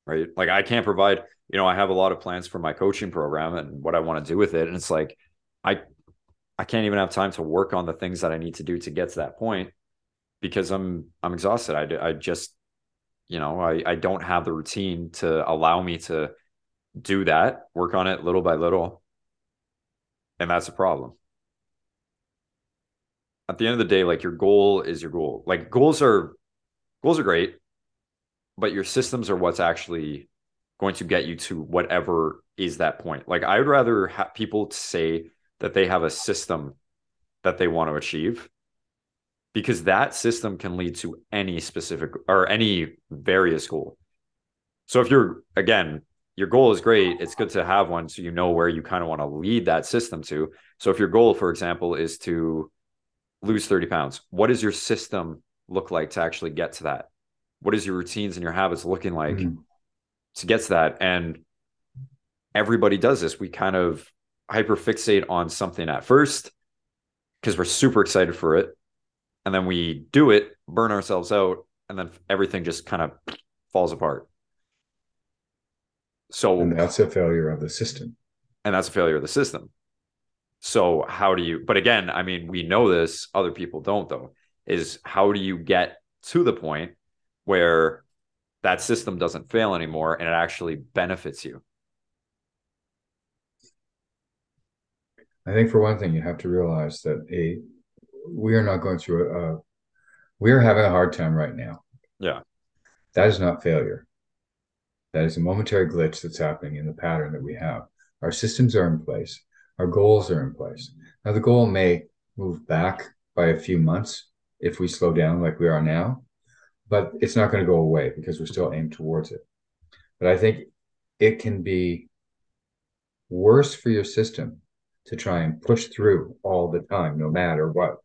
Right. 0.07 0.29
Like, 0.37 0.49
I 0.49 0.63
can't 0.63 0.85
provide, 0.85 1.23
you 1.53 1.59
know, 1.59 1.67
I 1.67 1.75
have 1.75 1.91
a 1.91 1.95
lot 1.95 2.13
of 2.13 2.21
plans 2.21 2.47
for 2.47 2.59
my 2.59 2.73
coaching 2.73 3.11
program 3.11 3.55
and 3.57 3.83
what 3.83 3.95
I 3.95 4.01
want 4.01 4.25
to 4.25 4.29
do 4.33 4.39
with 4.39 4.55
it. 4.55 4.69
And 4.69 4.77
it's 4.77 4.91
like, 4.91 5.17
I, 5.65 5.81
I 6.59 6.65
can't 6.65 6.87
even 6.87 6.99
have 6.99 7.11
time 7.11 7.33
to 7.33 7.43
work 7.43 7.73
on 7.73 7.87
the 7.87 7.93
things 7.93 8.21
that 8.23 8.33
I 8.33 8.39
need 8.39 8.57
to 8.57 8.63
do 8.63 8.79
to 8.79 8.91
get 8.91 9.11
to 9.11 9.17
that 9.17 9.39
point 9.39 9.71
because 10.41 10.71
I'm 10.71 11.07
I'm 11.23 11.35
exhausted. 11.35 11.75
I 11.77 12.09
I 12.09 12.13
just 12.13 12.55
you 13.29 13.39
know 13.39 13.61
I 13.61 13.83
I 13.85 13.95
don't 13.97 14.23
have 14.23 14.45
the 14.45 14.53
routine 14.53 15.11
to 15.15 15.49
allow 15.51 15.83
me 15.83 15.99
to 15.99 16.31
do 17.01 17.25
that. 17.27 17.67
Work 17.75 17.95
on 17.95 18.07
it 18.07 18.25
little 18.25 18.43
by 18.43 18.55
little, 18.55 19.03
and 20.39 20.51
that's 20.51 20.69
a 20.69 20.73
problem. 20.73 21.15
At 23.49 23.59
the 23.59 23.67
end 23.67 23.75
of 23.75 23.79
the 23.79 23.85
day, 23.85 24.05
like 24.05 24.23
your 24.23 24.33
goal 24.33 24.83
is 24.83 25.03
your 25.03 25.11
goal. 25.11 25.45
Like 25.47 25.71
goals 25.71 26.03
are 26.03 26.37
goals 27.03 27.19
are 27.19 27.23
great, 27.23 27.57
but 28.59 28.73
your 28.73 28.85
systems 28.85 29.31
are 29.31 29.37
what's 29.37 29.61
actually 29.61 30.29
going 30.79 30.95
to 30.95 31.05
get 31.05 31.27
you 31.27 31.37
to 31.37 31.61
whatever 31.61 32.43
is 32.57 32.79
that 32.79 32.99
point. 32.99 33.29
Like 33.29 33.43
I 33.43 33.59
would 33.59 33.69
rather 33.69 34.07
have 34.09 34.35
people 34.35 34.71
say 34.71 35.27
that 35.61 35.75
they 35.75 35.87
have 35.87 36.03
a 36.03 36.11
system 36.11 36.75
that 37.43 37.59
they 37.59 37.69
want 37.69 37.91
to 37.91 37.95
achieve 37.95 38.49
because 39.53 39.85
that 39.85 40.15
system 40.15 40.59
can 40.59 40.77
lead 40.77 40.97
to 40.97 41.23
any 41.33 41.61
specific 41.61 42.13
or 42.29 42.49
any 42.49 42.97
various 43.11 43.67
goal. 43.67 43.97
So 44.87 45.01
if 45.01 45.11
you're 45.11 45.43
again, 45.57 46.03
your 46.37 46.49
goal 46.49 46.73
is 46.73 46.83
great, 46.83 47.21
it's 47.21 47.35
good 47.35 47.51
to 47.51 47.65
have 47.65 47.89
one 47.89 48.09
so 48.09 48.21
you 48.21 48.31
know 48.31 48.51
where 48.51 48.69
you 48.69 48.83
kind 48.83 49.03
of 49.03 49.09
want 49.09 49.23
to 49.23 49.27
lead 49.27 49.65
that 49.65 49.87
system 49.87 50.23
to. 50.25 50.53
So 50.79 50.91
if 50.91 50.99
your 50.99 51.09
goal, 51.09 51.33
for 51.33 51.51
example, 51.51 51.95
is 51.95 52.19
to 52.19 52.71
lose 53.43 53.67
30 53.67 53.87
pounds, 53.87 54.21
what 54.31 54.49
does 54.49 54.63
your 54.63 54.73
system 54.73 55.43
look 55.69 55.91
like 55.91 56.11
to 56.11 56.21
actually 56.21 56.51
get 56.51 56.75
to 56.75 56.85
that? 56.85 57.09
What 57.61 57.75
is 57.75 57.87
your 57.87 57.97
routines 57.97 58.37
and 58.37 58.43
your 58.43 58.53
habits 58.53 58.85
looking 58.85 59.15
like 59.15 59.37
mm-hmm. 59.37 59.57
to 60.37 60.47
get 60.47 60.63
to 60.63 60.69
that? 60.71 60.99
And 61.01 61.41
everybody 62.55 62.99
does 62.99 63.21
this. 63.21 63.41
We 63.41 63.49
kind 63.49 63.77
of 63.77 64.11
hyperfixate 64.51 65.25
on 65.29 65.49
something 65.49 65.89
at 65.89 66.05
first 66.05 66.51
because 67.41 67.59
we're 67.59 67.65
super 67.65 68.01
excited 68.01 68.37
for 68.37 68.57
it 68.57 68.77
and 69.47 69.55
then 69.55 69.65
we 69.65 70.07
do 70.11 70.33
it, 70.33 70.57
burn 70.69 70.91
ourselves 70.91 71.31
out, 71.31 71.67
and 71.89 71.97
then 71.97 72.11
everything 72.29 72.65
just 72.65 72.85
kind 72.85 73.01
of 73.01 73.13
falls 73.73 73.93
apart. 73.93 74.29
So 76.33 76.61
and 76.61 76.77
that's 76.77 76.99
a 76.99 77.09
failure 77.09 77.49
of 77.51 77.61
the 77.61 77.71
system. 77.71 78.17
And 78.65 78.75
that's 78.75 78.89
a 78.89 78.93
failure 78.93 79.15
of 79.15 79.23
the 79.23 79.29
system. 79.29 79.71
So 80.59 81.05
how 81.09 81.37
do 81.37 81.45
you 81.45 81.63
but 81.65 81.77
again, 81.77 82.11
I 82.11 82.25
mean, 82.25 82.49
we 82.49 82.65
know 82.65 82.91
this, 82.91 83.29
other 83.33 83.53
people 83.53 83.81
don't 83.81 84.09
though, 84.09 84.33
is 84.67 84.99
how 85.05 85.31
do 85.31 85.39
you 85.39 85.59
get 85.59 85.99
to 86.25 86.43
the 86.43 86.53
point 86.53 86.96
where 87.47 88.05
that 88.63 88.83
system 88.83 89.17
doesn't 89.17 89.51
fail 89.51 89.75
anymore 89.75 90.15
and 90.15 90.29
it 90.29 90.33
actually 90.33 90.75
benefits 90.77 91.45
you? 91.45 91.63
I 95.47 95.53
think 95.53 95.71
for 95.71 95.81
one 95.81 95.99
thing, 95.99 96.13
you 96.13 96.23
have 96.23 96.39
to 96.39 96.49
realize 96.49 97.01
that 97.03 97.25
a 97.33 97.61
we 98.29 98.55
are 98.55 98.65
not 98.65 98.79
going 98.79 98.99
through 98.99 99.31
a, 99.33 99.59
we 100.41 100.51
are 100.51 100.61
having 100.61 100.85
a 100.85 100.91
hard 100.91 101.13
time 101.13 101.33
right 101.33 101.55
now. 101.55 101.83
Yeah. 102.19 102.41
That 103.15 103.29
is 103.29 103.39
not 103.39 103.63
failure. 103.63 104.07
That 105.13 105.25
is 105.25 105.37
a 105.37 105.41
momentary 105.41 105.89
glitch 105.89 106.21
that's 106.21 106.39
happening 106.39 106.77
in 106.77 106.87
the 106.87 106.93
pattern 106.93 107.33
that 107.33 107.43
we 107.43 107.55
have. 107.55 107.83
Our 108.23 108.33
systems 108.33 108.75
are 108.75 108.89
in 108.89 108.99
place. 108.99 109.41
Our 109.79 109.87
goals 109.87 110.31
are 110.31 110.43
in 110.43 110.55
place. 110.55 110.91
Now, 111.25 111.33
the 111.33 111.41
goal 111.41 111.67
may 111.67 112.05
move 112.37 112.67
back 112.67 113.05
by 113.35 113.47
a 113.47 113.59
few 113.59 113.79
months 113.79 114.29
if 114.59 114.81
we 114.81 114.89
slow 114.89 115.13
down 115.13 115.41
like 115.41 115.61
we 115.61 115.69
are 115.69 115.83
now, 115.83 116.25
but 116.89 117.13
it's 117.21 117.37
not 117.37 117.51
going 117.51 117.65
to 117.65 117.71
go 117.71 117.79
away 117.79 118.13
because 118.15 118.39
we're 118.39 118.47
still 118.47 118.73
aimed 118.73 118.93
towards 118.93 119.33
it. 119.33 119.41
But 120.21 120.29
I 120.29 120.37
think 120.37 120.69
it 121.19 121.39
can 121.39 121.63
be 121.63 122.09
worse 123.29 123.75
for 123.75 123.91
your 123.91 124.05
system 124.05 124.61
to 125.07 125.17
try 125.17 125.41
and 125.43 125.63
push 125.63 125.87
through 125.87 126.37
all 126.43 126.71
the 126.71 126.81
time, 126.81 127.19
no 127.19 127.31
matter 127.31 127.71
what, 127.71 127.97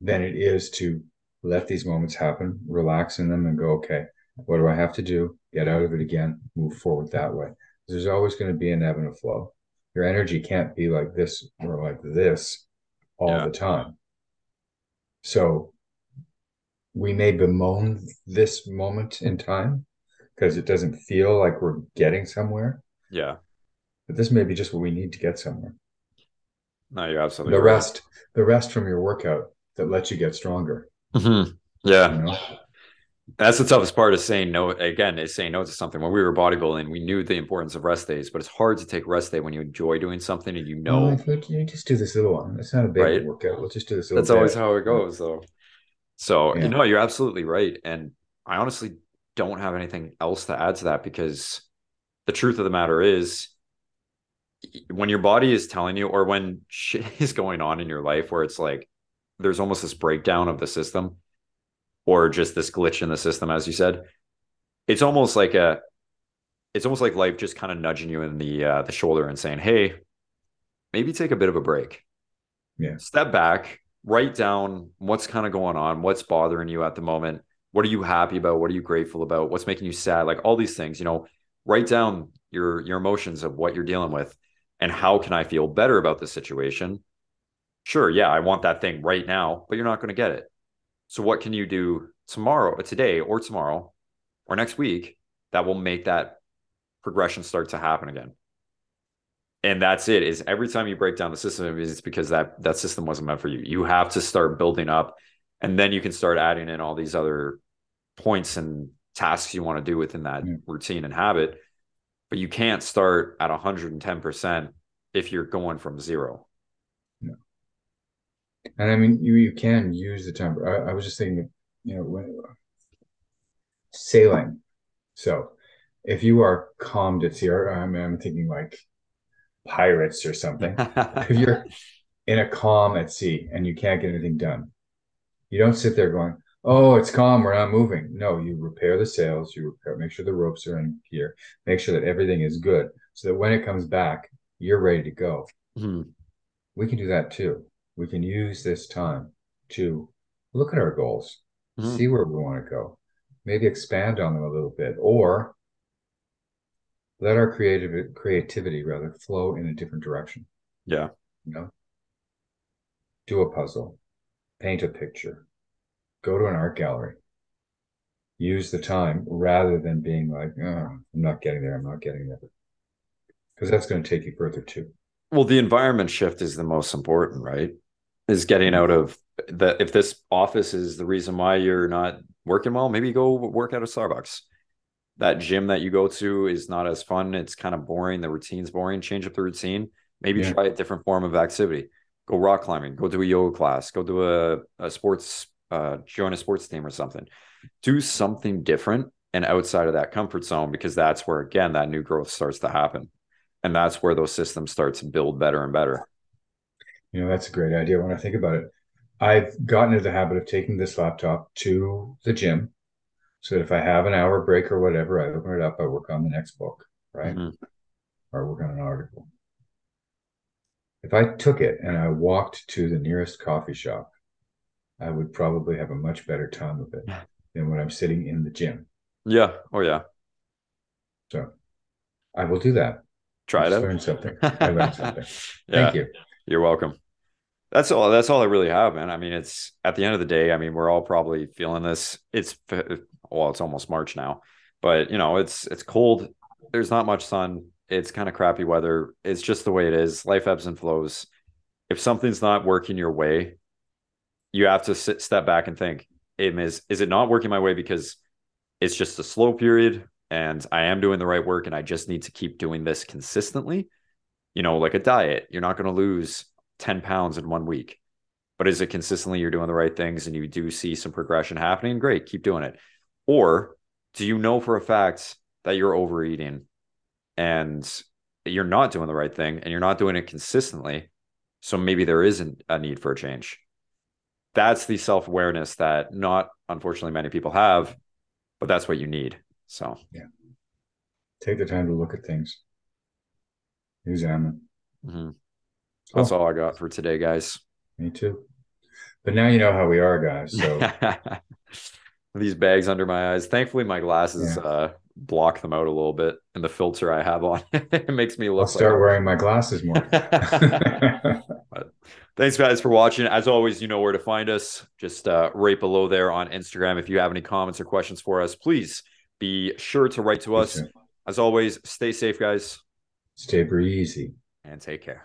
than 0.00 0.22
it 0.22 0.36
is 0.36 0.70
to 0.70 1.02
let 1.42 1.68
these 1.68 1.84
moments 1.84 2.14
happen, 2.14 2.58
relax 2.66 3.18
in 3.18 3.28
them, 3.28 3.46
and 3.46 3.58
go, 3.58 3.72
okay, 3.72 4.06
What 4.36 4.58
do 4.58 4.68
I 4.68 4.74
have 4.74 4.92
to 4.94 5.02
do? 5.02 5.38
Get 5.52 5.68
out 5.68 5.82
of 5.82 5.92
it 5.92 6.00
again, 6.00 6.40
move 6.56 6.76
forward 6.76 7.10
that 7.12 7.34
way. 7.34 7.48
There's 7.88 8.06
always 8.06 8.34
going 8.34 8.50
to 8.50 8.58
be 8.58 8.72
an 8.72 8.82
ebb 8.82 8.96
and 8.96 9.08
a 9.08 9.14
flow. 9.14 9.52
Your 9.94 10.04
energy 10.04 10.40
can't 10.40 10.74
be 10.74 10.88
like 10.88 11.14
this 11.14 11.46
or 11.60 11.82
like 11.82 12.00
this 12.02 12.66
all 13.18 13.28
yeah. 13.28 13.44
the 13.44 13.50
time. 13.52 13.96
So 15.22 15.73
we 16.94 17.12
may 17.12 17.32
bemoan 17.32 18.06
this 18.26 18.66
moment 18.66 19.20
in 19.20 19.36
time 19.36 19.84
because 20.34 20.56
it 20.56 20.64
doesn't 20.64 20.96
feel 20.96 21.38
like 21.38 21.60
we're 21.60 21.80
getting 21.96 22.24
somewhere. 22.24 22.82
Yeah. 23.10 23.36
But 24.06 24.16
this 24.16 24.30
may 24.30 24.44
be 24.44 24.54
just 24.54 24.72
what 24.72 24.80
we 24.80 24.90
need 24.90 25.12
to 25.12 25.18
get 25.18 25.38
somewhere. 25.38 25.74
No, 26.90 27.06
you're 27.06 27.20
absolutely 27.20 27.56
the 27.56 27.62
right. 27.62 27.74
rest, 27.74 28.02
the 28.34 28.44
rest 28.44 28.70
from 28.70 28.86
your 28.86 29.00
workout 29.00 29.46
that 29.76 29.90
lets 29.90 30.10
you 30.10 30.16
get 30.16 30.34
stronger. 30.34 30.88
Mm-hmm. 31.14 31.50
Yeah. 31.84 32.14
You 32.14 32.22
know? 32.22 32.38
That's 33.38 33.58
the 33.58 33.64
toughest 33.64 33.96
part 33.96 34.12
is 34.12 34.22
saying 34.22 34.52
no 34.52 34.70
again, 34.70 35.18
is 35.18 35.34
saying 35.34 35.52
no 35.52 35.64
to 35.64 35.70
something. 35.70 36.00
When 36.00 36.12
we 36.12 36.22
were 36.22 36.34
bodybuilding, 36.34 36.90
we 36.90 37.02
knew 37.02 37.24
the 37.24 37.36
importance 37.36 37.74
of 37.74 37.84
rest 37.84 38.06
days, 38.06 38.28
but 38.28 38.40
it's 38.40 38.48
hard 38.48 38.78
to 38.78 38.86
take 38.86 39.06
rest 39.06 39.32
day 39.32 39.40
when 39.40 39.54
you 39.54 39.62
enjoy 39.62 39.98
doing 39.98 40.20
something 40.20 40.54
and 40.54 40.68
you 40.68 40.76
know 40.76 41.16
oh, 41.26 41.40
you 41.48 41.64
just 41.64 41.86
do 41.88 41.96
this 41.96 42.14
little 42.14 42.34
one. 42.34 42.58
It's 42.60 42.74
not 42.74 42.84
a 42.84 42.88
big 42.88 43.02
right? 43.02 43.24
workout. 43.24 43.58
We'll 43.58 43.70
just 43.70 43.88
do 43.88 43.96
this 43.96 44.10
That's 44.10 44.28
always 44.28 44.54
how 44.54 44.74
it 44.74 44.84
goes 44.84 45.18
though. 45.18 45.42
So 46.16 46.54
yeah. 46.54 46.62
you 46.62 46.68
know, 46.68 46.82
you're 46.82 46.98
absolutely 46.98 47.44
right. 47.44 47.76
And 47.84 48.12
I 48.46 48.56
honestly 48.56 48.96
don't 49.36 49.60
have 49.60 49.74
anything 49.74 50.12
else 50.20 50.46
to 50.46 50.60
add 50.60 50.76
to 50.76 50.84
that 50.84 51.02
because 51.02 51.62
the 52.26 52.32
truth 52.32 52.58
of 52.58 52.64
the 52.64 52.70
matter 52.70 53.02
is 53.02 53.48
when 54.90 55.08
your 55.08 55.18
body 55.18 55.52
is 55.52 55.66
telling 55.66 55.96
you 55.96 56.08
or 56.08 56.24
when 56.24 56.60
shit 56.68 57.04
is 57.20 57.32
going 57.32 57.60
on 57.60 57.80
in 57.80 57.88
your 57.88 58.02
life 58.02 58.30
where 58.30 58.42
it's 58.42 58.58
like 58.58 58.88
there's 59.38 59.60
almost 59.60 59.82
this 59.82 59.94
breakdown 59.94 60.48
of 60.48 60.58
the 60.58 60.66
system 60.66 61.16
or 62.06 62.28
just 62.28 62.54
this 62.54 62.70
glitch 62.70 63.02
in 63.02 63.08
the 63.08 63.16
system 63.16 63.50
as 63.50 63.66
you 63.66 63.72
said 63.72 64.04
it's 64.86 65.02
almost 65.02 65.36
like 65.36 65.54
a 65.54 65.80
it's 66.72 66.86
almost 66.86 67.02
like 67.02 67.14
life 67.14 67.36
just 67.36 67.56
kind 67.56 67.72
of 67.72 67.78
nudging 67.78 68.08
you 68.08 68.22
in 68.22 68.38
the 68.38 68.64
uh, 68.64 68.82
the 68.82 68.92
shoulder 68.92 69.28
and 69.28 69.38
saying 69.38 69.58
hey 69.58 69.94
maybe 70.92 71.12
take 71.12 71.30
a 71.30 71.36
bit 71.36 71.48
of 71.48 71.56
a 71.56 71.60
break 71.60 72.02
yeah 72.78 72.96
step 72.98 73.32
back 73.32 73.80
write 74.04 74.34
down 74.34 74.90
what's 74.98 75.26
kind 75.26 75.46
of 75.46 75.52
going 75.52 75.76
on 75.76 76.02
what's 76.02 76.22
bothering 76.22 76.68
you 76.68 76.84
at 76.84 76.94
the 76.94 77.00
moment 77.00 77.42
what 77.72 77.84
are 77.84 77.88
you 77.88 78.02
happy 78.02 78.36
about 78.36 78.60
what 78.60 78.70
are 78.70 78.74
you 78.74 78.82
grateful 78.82 79.22
about 79.22 79.50
what's 79.50 79.66
making 79.66 79.86
you 79.86 79.92
sad 79.92 80.22
like 80.22 80.40
all 80.44 80.56
these 80.56 80.76
things 80.76 80.98
you 80.98 81.04
know 81.04 81.26
write 81.64 81.86
down 81.86 82.28
your 82.50 82.80
your 82.82 82.98
emotions 82.98 83.42
of 83.42 83.54
what 83.54 83.74
you're 83.74 83.84
dealing 83.84 84.12
with 84.12 84.34
and 84.80 84.90
how 84.90 85.18
can 85.18 85.32
I 85.32 85.44
feel 85.44 85.66
better 85.66 85.98
about 85.98 86.18
the 86.18 86.26
situation? 86.26 87.02
Sure, 87.84 88.10
yeah, 88.10 88.28
I 88.28 88.40
want 88.40 88.62
that 88.62 88.80
thing 88.80 89.02
right 89.02 89.26
now, 89.26 89.66
but 89.68 89.76
you're 89.76 89.84
not 89.84 90.00
going 90.00 90.08
to 90.08 90.14
get 90.14 90.32
it. 90.32 90.44
So 91.06 91.22
what 91.22 91.40
can 91.40 91.52
you 91.52 91.66
do 91.66 92.08
tomorrow, 92.28 92.76
uh, 92.78 92.82
today 92.82 93.20
or 93.20 93.40
tomorrow 93.40 93.92
or 94.46 94.56
next 94.56 94.78
week 94.78 95.16
that 95.52 95.66
will 95.66 95.74
make 95.74 96.06
that 96.06 96.36
progression 97.02 97.42
start 97.42 97.70
to 97.70 97.78
happen 97.78 98.08
again? 98.08 98.32
And 99.64 99.80
that's 99.80 100.08
it 100.08 100.22
is 100.22 100.44
every 100.46 100.68
time 100.68 100.86
you 100.86 100.94
break 100.94 101.16
down 101.16 101.30
the 101.30 101.36
system 101.36 101.80
it's 101.80 102.00
because 102.00 102.28
that 102.28 102.62
that 102.62 102.76
system 102.76 103.06
wasn't 103.06 103.26
meant 103.26 103.40
for 103.40 103.48
you. 103.48 103.62
You 103.64 103.84
have 103.84 104.10
to 104.10 104.20
start 104.20 104.58
building 104.58 104.88
up 104.88 105.16
and 105.60 105.78
then 105.78 105.92
you 105.92 106.00
can 106.00 106.12
start 106.12 106.38
adding 106.38 106.68
in 106.68 106.80
all 106.80 106.94
these 106.94 107.14
other 107.14 107.58
points 108.16 108.56
and 108.56 108.90
tasks 109.14 109.54
you 109.54 109.62
want 109.62 109.78
to 109.78 109.90
do 109.90 109.96
within 109.96 110.24
that 110.24 110.44
mm. 110.44 110.60
routine 110.66 111.04
and 111.04 111.14
habit 111.14 111.58
but 112.34 112.38
you 112.40 112.48
can't 112.48 112.82
start 112.82 113.36
at 113.38 113.50
110% 113.50 114.68
if 115.12 115.30
you're 115.30 115.44
going 115.44 115.78
from 115.78 116.00
zero. 116.00 116.48
No. 117.20 117.34
And 118.76 118.90
I 118.90 118.96
mean, 118.96 119.22
you, 119.22 119.34
you 119.34 119.52
can 119.52 119.94
use 119.94 120.26
the 120.26 120.32
time. 120.32 120.56
I, 120.66 120.90
I 120.90 120.92
was 120.94 121.04
just 121.04 121.16
thinking, 121.16 121.50
you 121.84 121.96
know, 121.96 122.02
when 122.02 122.40
sailing. 123.92 124.60
So 125.14 125.50
if 126.02 126.24
you 126.24 126.40
are 126.40 126.70
calmed 126.78 127.22
at 127.22 127.36
sea, 127.36 127.50
I 127.50 127.86
mean, 127.86 128.02
I'm 128.02 128.18
thinking 128.18 128.48
like 128.48 128.76
pirates 129.66 130.26
or 130.26 130.34
something. 130.34 130.74
if 130.78 131.30
you're 131.30 131.66
in 132.26 132.38
a 132.38 132.48
calm 132.48 132.96
at 132.96 133.12
sea 133.12 133.48
and 133.52 133.66
you 133.66 133.74
can't 133.74 134.00
get 134.00 134.10
anything 134.10 134.36
done, 134.36 134.70
you 135.50 135.58
don't 135.58 135.74
sit 135.74 135.96
there 135.96 136.10
going, 136.10 136.36
oh, 136.64 136.96
it's 136.96 137.10
calm, 137.10 137.42
we're 137.42 137.54
not 137.54 137.70
moving. 137.70 138.08
No, 138.12 138.38
you 138.38 138.56
repair 138.58 138.98
the 138.98 139.06
sails, 139.06 139.54
you 139.54 139.66
repair, 139.66 139.96
make 139.96 140.10
sure 140.10 140.24
the 140.24 140.32
ropes 140.32 140.66
are 140.66 140.78
in 140.78 140.98
here, 141.10 141.36
make 141.66 141.78
sure 141.78 141.98
that 141.98 142.06
everything 142.06 142.40
is 142.40 142.58
good, 142.58 142.88
so 143.12 143.28
that 143.28 143.34
when 143.34 143.52
it 143.52 143.64
comes 143.64 143.86
back, 143.86 144.30
you're 144.58 144.80
ready 144.80 145.02
to 145.02 145.10
go. 145.10 145.46
Mm-hmm. 145.78 146.08
We 146.74 146.86
can 146.86 146.98
do 146.98 147.08
that 147.08 147.30
too. 147.30 147.64
We 147.96 148.06
can 148.06 148.22
use 148.22 148.62
this 148.62 148.88
time 148.88 149.30
to 149.70 150.08
look 150.54 150.72
at 150.72 150.78
our 150.78 150.94
goals, 150.94 151.40
mm-hmm. 151.78 151.96
see 151.96 152.08
where 152.08 152.24
we 152.24 152.34
want 152.34 152.64
to 152.64 152.70
go, 152.70 152.98
maybe 153.44 153.66
expand 153.66 154.18
on 154.20 154.34
them 154.34 154.44
a 154.44 154.50
little 154.50 154.74
bit, 154.76 154.96
or 154.98 155.53
let 157.24 157.36
our 157.36 157.52
creative 157.52 158.14
creativity 158.14 158.84
rather 158.84 159.12
flow 159.12 159.56
in 159.56 159.66
a 159.66 159.74
different 159.74 160.04
direction. 160.04 160.46
Yeah. 160.86 161.08
You 161.44 161.52
know, 161.54 161.70
do 163.26 163.40
a 163.40 163.52
puzzle, 163.52 163.98
paint 164.60 164.82
a 164.82 164.88
picture, 164.88 165.46
go 166.22 166.38
to 166.38 166.46
an 166.46 166.54
art 166.54 166.76
gallery 166.76 167.14
use 168.38 168.70
the 168.70 168.78
time 168.78 169.24
rather 169.28 169.78
than 169.78 170.00
being 170.00 170.28
like 170.28 170.52
oh, 170.62 170.66
i'm 170.66 171.04
not 171.14 171.40
getting 171.40 171.62
there 171.62 171.74
i'm 171.76 171.84
not 171.84 172.00
getting 172.00 172.28
there. 172.28 172.38
Because 173.54 173.70
that's 173.70 173.86
going 173.86 174.02
to 174.02 174.08
take 174.08 174.24
you 174.24 174.34
further 174.36 174.60
too. 174.60 174.90
Well 175.30 175.44
the 175.44 175.58
environment 175.58 176.10
shift 176.10 176.42
is 176.42 176.56
the 176.56 176.64
most 176.64 176.94
important 176.94 177.42
right? 177.42 177.72
Is 178.26 178.44
getting 178.44 178.72
mm-hmm. 178.72 178.82
out 178.82 178.90
of 178.90 179.18
the 179.48 179.76
if 179.80 179.92
this 179.92 180.16
office 180.30 180.74
is 180.74 180.96
the 180.96 181.06
reason 181.06 181.36
why 181.36 181.56
you're 181.56 181.88
not 181.88 182.18
working 182.44 182.74
well 182.74 182.88
maybe 182.88 183.12
go 183.12 183.34
work 183.34 183.72
at 183.72 183.82
a 183.82 183.86
starbucks 183.86 184.40
that 185.18 185.38
gym 185.38 185.68
that 185.68 185.80
you 185.80 185.90
go 185.90 186.08
to 186.08 186.46
is 186.48 186.68
not 186.68 186.86
as 186.86 187.02
fun. 187.02 187.34
It's 187.34 187.54
kind 187.54 187.74
of 187.74 187.86
boring. 187.86 188.20
The 188.20 188.30
routine's 188.30 188.70
boring. 188.70 189.00
Change 189.00 189.26
up 189.26 189.34
the 189.34 189.42
routine. 189.42 189.90
Maybe 190.20 190.40
yeah. 190.40 190.52
try 190.52 190.64
a 190.66 190.70
different 190.70 191.04
form 191.04 191.24
of 191.24 191.34
activity. 191.34 191.88
Go 192.26 192.36
rock 192.38 192.62
climbing. 192.62 192.96
Go 192.96 193.08
do 193.08 193.22
a 193.22 193.26
yoga 193.26 193.56
class. 193.56 193.90
Go 193.90 194.02
do 194.02 194.22
a, 194.22 194.58
a 194.78 194.90
sports 194.90 195.46
uh, 195.70 195.98
join 196.06 196.32
a 196.32 196.36
sports 196.36 196.68
team 196.68 196.86
or 196.86 196.90
something. 196.90 197.26
Do 197.82 198.00
something 198.00 198.62
different 198.62 199.12
and 199.32 199.44
outside 199.44 199.88
of 199.88 199.94
that 199.94 200.12
comfort 200.12 200.44
zone 200.44 200.70
because 200.70 200.94
that's 200.94 201.26
where 201.26 201.40
again 201.40 201.72
that 201.72 201.90
new 201.90 202.02
growth 202.02 202.30
starts 202.30 202.60
to 202.60 202.68
happen, 202.68 203.10
and 203.62 203.74
that's 203.74 204.02
where 204.02 204.14
those 204.14 204.32
systems 204.32 204.70
start 204.70 204.94
to 204.94 205.06
build 205.06 205.40
better 205.40 205.64
and 205.64 205.72
better. 205.72 206.06
You 207.12 207.22
know, 207.22 207.28
that's 207.28 207.48
a 207.48 207.52
great 207.52 207.74
idea. 207.74 208.00
When 208.00 208.12
I 208.12 208.16
think 208.16 208.36
about 208.36 208.54
it, 208.54 208.64
I've 209.20 209.54
gotten 209.66 209.92
into 209.92 210.04
the 210.04 210.12
habit 210.12 210.36
of 210.36 210.46
taking 210.46 210.76
this 210.76 210.98
laptop 210.98 211.52
to 211.56 212.16
the 212.24 212.32
gym, 212.32 212.70
so 213.44 213.54
that 213.54 213.60
if 213.60 213.70
I 213.70 213.80
have 213.80 214.06
an 214.06 214.14
hour 214.14 214.40
break 214.44 214.72
or 214.72 214.80
whatever, 214.80 215.20
I 215.20 215.36
open 215.36 215.54
it 215.54 215.62
up, 215.62 215.76
I 215.78 215.84
work 215.84 216.10
on 216.10 216.24
the 216.24 216.30
next 216.30 216.58
book, 216.58 216.84
right, 217.12 217.36
mm-hmm. 217.36 217.64
or 218.32 218.46
work 218.50 218.64
on 218.64 218.70
an 218.70 218.80
article. 218.80 219.28
If 221.04 221.14
I 221.14 221.34
took 221.34 221.60
it 221.60 221.78
and 221.82 221.96
I 221.96 222.08
walked 222.08 222.66
to 222.68 222.88
the 222.88 222.98
nearest 222.98 223.38
coffee 223.38 223.74
shop 223.74 224.10
I 225.00 225.10
would 225.10 225.32
probably 225.32 225.78
have 225.78 225.90
a 225.90 225.94
much 225.94 226.26
better 226.26 226.48
time 226.48 226.78
with 226.78 226.94
it 226.94 227.04
than 227.54 227.70
when 227.70 227.80
I'm 227.80 227.90
sitting 227.90 228.26
in 228.26 228.44
the 228.44 228.50
gym. 228.50 228.86
Yeah. 229.26 229.52
Oh 229.72 229.80
yeah. 229.80 230.02
So 231.32 231.50
I 232.36 232.44
will 232.44 232.60
do 232.60 232.74
that. 232.74 233.02
Try 233.46 233.66
it 233.66 233.72
out. 233.72 233.82
Learn 233.82 234.00
something. 234.00 234.36
I 234.42 234.68
learned 234.68 234.94
something. 234.94 235.24
yeah. 235.68 235.84
Thank 235.84 235.94
you. 235.96 236.06
You're 236.46 236.60
welcome. 236.60 236.94
That's 237.70 237.90
all. 237.90 238.10
That's 238.10 238.30
all 238.30 238.42
I 238.42 238.46
really 238.46 238.68
have, 238.68 238.94
man. 238.94 239.10
I 239.10 239.16
mean, 239.16 239.32
it's 239.32 239.72
at 239.82 239.96
the 239.96 240.04
end 240.04 240.14
of 240.14 240.20
the 240.20 240.26
day. 240.26 240.52
I 240.52 240.58
mean, 240.58 240.74
we're 240.74 240.90
all 240.90 241.02
probably 241.02 241.46
feeling 241.46 241.82
this. 241.82 242.18
It's 242.32 242.56
well, 243.34 243.50
it's 243.50 243.60
almost 243.60 243.90
March 243.90 244.16
now, 244.16 244.42
but 244.80 245.10
you 245.10 245.18
know, 245.18 245.36
it's 245.36 245.66
it's 245.66 245.82
cold. 245.82 246.28
There's 246.72 246.90
not 246.90 247.06
much 247.06 247.24
sun. 247.24 247.66
It's 247.88 248.10
kind 248.10 248.28
of 248.28 248.34
crappy 248.34 248.64
weather. 248.64 249.14
It's 249.24 249.42
just 249.42 249.64
the 249.64 249.72
way 249.72 249.88
it 249.88 249.94
is. 249.94 250.24
Life 250.24 250.46
ebbs 250.46 250.66
and 250.66 250.78
flows. 250.78 251.26
If 251.90 252.00
something's 252.00 252.40
not 252.40 252.64
working 252.64 252.96
your 252.96 253.12
way, 253.12 253.56
you 254.52 254.66
have 254.66 254.84
to 254.84 254.94
sit, 254.94 255.20
step 255.20 255.44
back 255.44 255.68
and 255.68 255.76
think, 255.76 256.06
is 256.38 256.82
is 256.88 257.00
it 257.00 257.08
not 257.08 257.28
working 257.28 257.50
my 257.50 257.58
way 257.58 257.74
because 257.74 258.16
it's 258.80 258.96
just 258.96 259.18
a 259.18 259.24
slow 259.24 259.52
period 259.52 260.08
and 260.30 260.64
I 260.72 260.84
am 260.84 261.00
doing 261.00 261.18
the 261.18 261.26
right 261.26 261.44
work 261.44 261.66
and 261.66 261.74
I 261.74 261.82
just 261.82 262.08
need 262.08 262.22
to 262.22 262.32
keep 262.32 262.58
doing 262.58 262.84
this 262.84 263.04
consistently? 263.04 263.88
You 264.54 264.62
know, 264.62 264.78
like 264.78 264.94
a 264.94 264.98
diet, 264.98 265.48
you're 265.50 265.62
not 265.62 265.76
going 265.76 265.86
to 265.86 265.92
lose 265.92 266.44
10 266.78 267.00
pounds 267.00 267.38
in 267.38 267.48
one 267.48 267.66
week. 267.66 267.98
But 268.56 268.68
is 268.68 268.80
it 268.80 268.86
consistently 268.86 269.40
you're 269.40 269.50
doing 269.50 269.66
the 269.66 269.74
right 269.74 269.94
things 269.94 270.26
and 270.26 270.36
you 270.36 270.46
do 270.46 270.70
see 270.70 270.94
some 270.94 271.12
progression 271.12 271.56
happening? 271.56 271.98
Great, 271.98 272.26
keep 272.26 272.42
doing 272.42 272.62
it. 272.62 272.78
Or 273.26 273.76
do 274.14 274.26
you 274.26 274.38
know 274.38 274.60
for 274.60 274.76
a 274.76 274.80
fact 274.80 275.36
that 275.64 275.76
you're 275.76 275.94
overeating 275.94 276.66
and 277.36 278.02
you're 278.44 278.64
not 278.64 278.90
doing 278.90 279.06
the 279.06 279.14
right 279.14 279.34
thing 279.34 279.60
and 279.60 279.70
you're 279.70 279.80
not 279.80 279.98
doing 279.98 280.16
it 280.16 280.26
consistently? 280.26 281.10
So 281.60 281.78
maybe 281.78 282.04
there 282.04 282.22
isn't 282.22 282.62
a 282.68 282.78
need 282.78 283.00
for 283.00 283.12
a 283.12 283.16
change 283.16 283.58
that's 284.54 284.86
the 284.86 284.96
self 284.96 285.28
awareness 285.28 285.74
that 285.76 286.14
not 286.14 286.48
unfortunately 286.68 287.12
many 287.12 287.28
people 287.28 287.50
have, 287.50 287.94
but 288.60 288.66
that's 288.66 288.88
what 288.88 288.98
you 288.98 289.06
need. 289.06 289.38
So 289.66 289.98
yeah, 290.12 290.26
take 291.42 291.58
the 291.58 291.66
time 291.66 291.86
to 291.88 291.92
look 291.92 292.14
at 292.14 292.24
things, 292.24 292.60
examine. 294.06 294.62
Mm-hmm. 295.04 295.30
That's 296.14 296.30
all 296.30 296.46
I 296.46 296.52
got 296.52 296.78
for 296.78 296.88
today, 296.88 297.18
guys. 297.18 297.58
Me 297.98 298.10
too. 298.10 298.44
But 299.24 299.34
now 299.34 299.48
you 299.48 299.58
know 299.58 299.72
how 299.72 299.88
we 299.88 299.98
are, 299.98 300.18
guys. 300.18 300.56
So 300.56 300.78
these 302.34 302.54
bags 302.54 302.88
under 302.88 303.06
my 303.06 303.34
eyes. 303.34 303.46
Thankfully, 303.46 303.84
my 303.84 304.00
glasses 304.00 304.56
yeah. 304.56 304.62
uh, 304.62 304.92
block 305.16 305.60
them 305.60 305.72
out 305.72 305.86
a 305.86 305.90
little 305.90 306.12
bit, 306.12 306.36
and 306.54 306.64
the 306.64 306.68
filter 306.68 307.12
I 307.12 307.22
have 307.22 307.44
on 307.44 307.62
it 307.72 308.10
makes 308.10 308.38
me 308.38 308.50
look. 308.50 308.62
I'll 308.62 308.66
start 308.66 308.92
like... 308.92 309.00
wearing 309.00 309.24
my 309.24 309.36
glasses 309.36 309.84
more. 309.84 309.96
thanks, 312.36 312.56
guys, 312.56 312.80
for 312.80 312.88
watching. 312.88 313.26
As 313.26 313.46
always, 313.46 313.80
you 313.80 313.88
know 313.88 314.00
where 314.00 314.12
to 314.12 314.18
find 314.18 314.48
us. 314.48 314.86
Just 314.98 315.28
uh, 315.28 315.50
right 315.54 315.78
below 315.78 316.08
there 316.08 316.32
on 316.32 316.48
Instagram. 316.48 316.98
If 316.98 317.08
you 317.08 317.18
have 317.18 317.30
any 317.30 317.42
comments 317.42 317.80
or 317.80 317.84
questions 317.84 318.20
for 318.20 318.42
us, 318.42 318.54
please 318.54 319.02
be 319.38 319.76
sure 319.78 320.08
to 320.08 320.22
write 320.22 320.42
to 320.42 320.56
us. 320.56 320.80
As 321.26 321.38
always, 321.38 321.78
stay 321.84 322.12
safe, 322.12 322.38
guys. 322.38 322.78
Stay 323.36 323.62
breezy. 323.62 324.34
And 324.64 324.80
take 324.80 325.02
care. 325.02 325.24